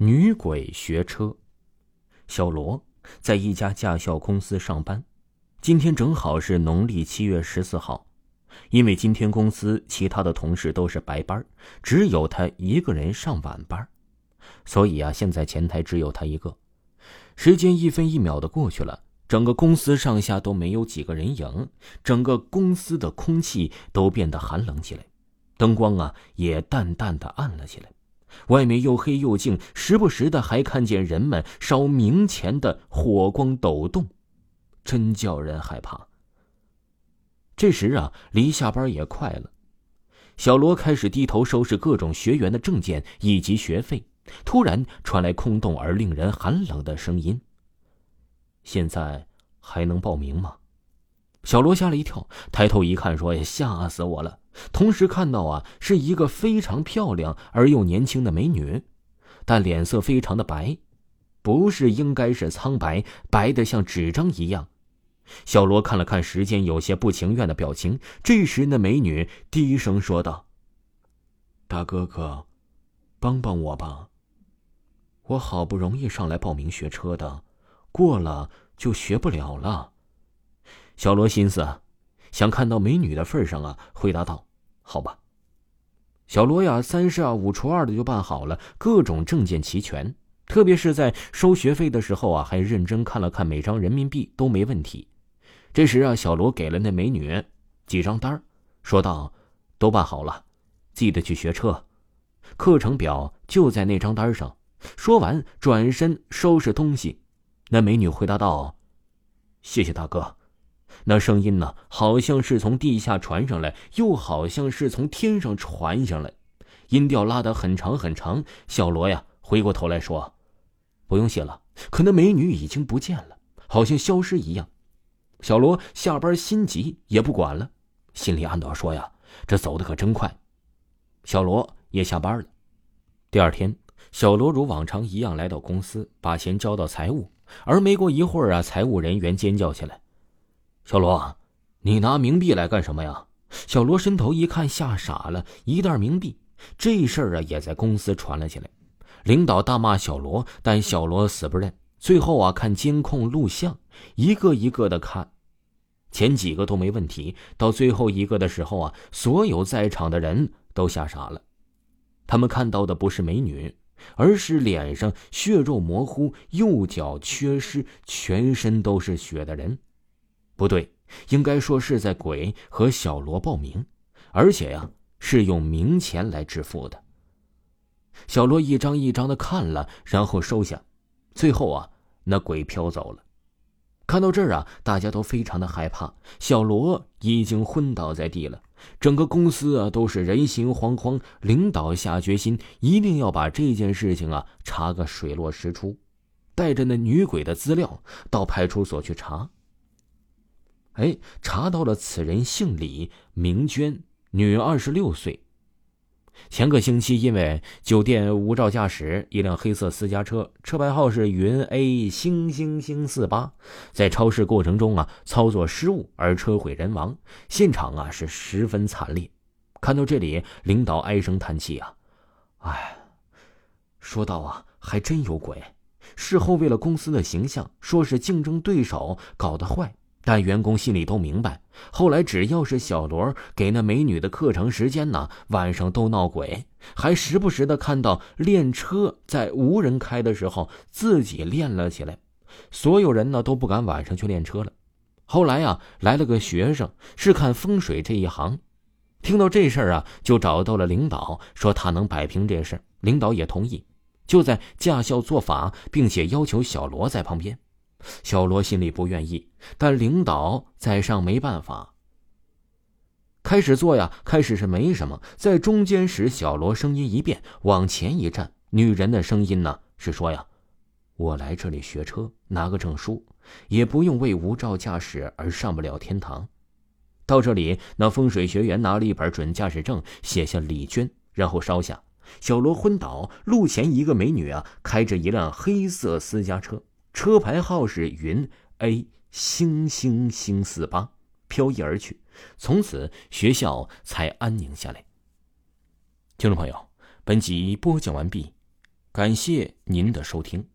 [0.00, 1.36] 女鬼学车。
[2.28, 2.80] 小罗
[3.20, 5.02] 在一家驾校公司上班，
[5.60, 8.06] 今天正好是农历七月十四号。
[8.70, 11.44] 因为今天公司其他的同事都是白班，
[11.82, 13.88] 只有他一个人上晚班，
[14.64, 16.56] 所以啊，现在前台只有他一个。
[17.34, 21.68] 时间一分一秒的过去了，整个公司上下都没有几个人影，
[22.04, 25.04] 整个公司的空气都变得寒冷起来，
[25.56, 27.90] 灯光啊也淡淡的暗了起来。
[28.48, 34.08] 外面又黑又静，时不时的还看见人们烧冥钱的火光抖动，
[34.84, 36.06] 真叫人害怕。
[37.56, 39.50] 这时啊，离下班也快了，
[40.36, 44.04] 小罗开始低头收拾各种学员的证件以及学费。
[44.44, 47.40] 突然传来空洞而令人寒冷的声音
[48.62, 49.26] ：“现在
[49.58, 50.56] 还能报名吗？”
[51.44, 54.38] 小罗吓了一跳，抬头一看，说：“呀，吓死我了！”
[54.72, 58.82] 同时看到啊，是一个非常漂亮而又年轻的美女，
[59.44, 60.78] 但脸色非常的白，
[61.42, 64.68] 不是应该是苍白，白的像纸张一样。
[65.44, 68.00] 小罗看了看时间，有些不情愿的表情。
[68.22, 70.46] 这时，那美女低声说道
[71.68, 72.46] ：“大哥哥，
[73.20, 74.08] 帮帮我吧！
[75.24, 77.44] 我好不容易上来报名学车的，
[77.92, 79.92] 过了就学不了了。”
[80.96, 81.82] 小罗心思啊，
[82.32, 84.47] 想看到美女的份上啊，回答道。
[84.90, 85.18] 好吧，
[86.26, 90.14] 小罗呀，三十啊五除二的就办好了，各种证件齐全，
[90.46, 95.06] 特别是在收学费的时候啊，还认真看了看每张人民币都没问题。
[95.74, 97.44] 这时啊，小罗给了那美女
[97.86, 98.42] 几张单
[98.82, 99.30] 说道
[99.76, 100.46] ：“都办好了，
[100.94, 101.84] 记得去学车，
[102.56, 104.56] 课程表就在那张单上。”
[104.96, 107.20] 说完，转身收拾东西。
[107.68, 108.78] 那美女回答道
[109.60, 110.36] ：“谢谢大哥。”
[111.04, 116.32] 那声音呢，好像是从地下传上来，又好像是从天上传上来，
[116.88, 118.44] 音调拉得很长很长。
[118.66, 120.34] 小罗呀，回过头来说
[121.06, 124.68] ：“不用谢了。”可那美女已经不见了，好像消失一样。
[125.40, 127.70] 小罗下班心急，也不管了，
[128.14, 129.12] 心里暗道：“说呀，
[129.46, 130.38] 这走的可真快。”
[131.24, 132.44] 小罗也下班了。
[133.30, 133.76] 第二天，
[134.10, 137.30] 小罗如往常一样来到公司，把钱交到财务。
[137.64, 140.00] 而没过一会儿啊，财务人员尖叫起来。
[140.88, 141.36] 小罗，
[141.82, 143.26] 你拿冥币来干什么呀？
[143.50, 146.38] 小罗伸头一看，吓傻了，一袋冥币。
[146.78, 148.70] 这事儿啊，也在公司传了起来。
[149.24, 151.70] 领导大骂小罗，但小罗死不认。
[151.98, 153.78] 最后啊，看监控录像，
[154.14, 155.30] 一个一个的看，
[156.10, 161.42] 前几个都没问题，到最后一个的时候啊，所有在场的人都吓傻了。
[162.26, 163.76] 他们看到的不是美女，
[164.16, 169.78] 而是脸上血肉模糊、右脚缺失、全身都是血的人。
[170.58, 170.92] 不对，
[171.28, 173.86] 应该说是在鬼和小罗报名，
[174.32, 177.00] 而且呀是用冥钱来支付的。
[178.26, 180.82] 小罗一张一张的看了，然后收下，
[181.32, 181.88] 最后啊
[182.24, 183.22] 那鬼飘走了。
[184.04, 186.12] 看到这儿啊，大家都非常的害怕。
[186.40, 188.60] 小罗已经昏倒在地了，
[188.98, 191.20] 整个公司啊都是人心惶惶。
[191.40, 195.96] 领导下决心，一定要把这件事情啊查个水落石出，
[196.56, 199.50] 带着那女鬼的资料到派出所去查。
[200.98, 205.44] 哎，查到了，此人姓李，名娟，女，二十六岁。
[206.50, 213.52] 前个星期因为酒店无照驾驶一辆黑色私家车，车牌号是云 A 星星星四八，
[213.92, 217.16] 在超市过程中啊操作失误而车毁人亡，
[217.48, 219.30] 现场啊是十分惨烈。
[219.80, 221.94] 看到这里，领导唉声叹气啊，
[222.58, 222.98] 哎，
[224.00, 225.62] 说到啊，还真有鬼。
[226.16, 229.94] 事后为了公司的形象，说是竞争对手搞得坏。
[230.28, 242.18] 但员工心里都明白，后来只要是小罗给那美女的课程时间呢，晚上都闹鬼，还时不时的看到练车在无人开的时候自己练了起来，
[242.70, 244.70] 所有人呢都不敢晚上去练车了。
[245.24, 248.58] 后来啊，来了个学生是看风水这一行，
[249.22, 253.82] 听到这事儿啊，就找到了领导，说他能摆平这事儿，领导也同意，
[254.26, 257.58] 就在驾校做法，并且要求小罗在旁边。
[258.22, 261.94] 小罗心里不愿意，但领导在上没办法。
[263.42, 270.44] 开始做呀，开始是没什么，在中间时，小罗声音一变，往前一站，女人的声音呢是说呀
[271.16, 273.24] ：“我来这里学车，拿个证书，
[273.68, 276.46] 也不用为无照驾驶而上不了天堂。”
[277.24, 282.02] 到这里，那风水学员拿了一本准驾驶证，写下李娟，然后烧下。
[282.40, 286.82] 小罗昏倒，路前一个美女啊，开着一辆黑色私家车。
[287.18, 291.10] 车牌号是云 A 星星星四八，
[291.48, 292.20] 飘逸而去。
[292.56, 295.04] 从此学校才安宁下来。
[296.36, 296.90] 听众朋友，
[297.24, 298.54] 本集播讲完毕。
[299.10, 300.68] 感谢您的收听。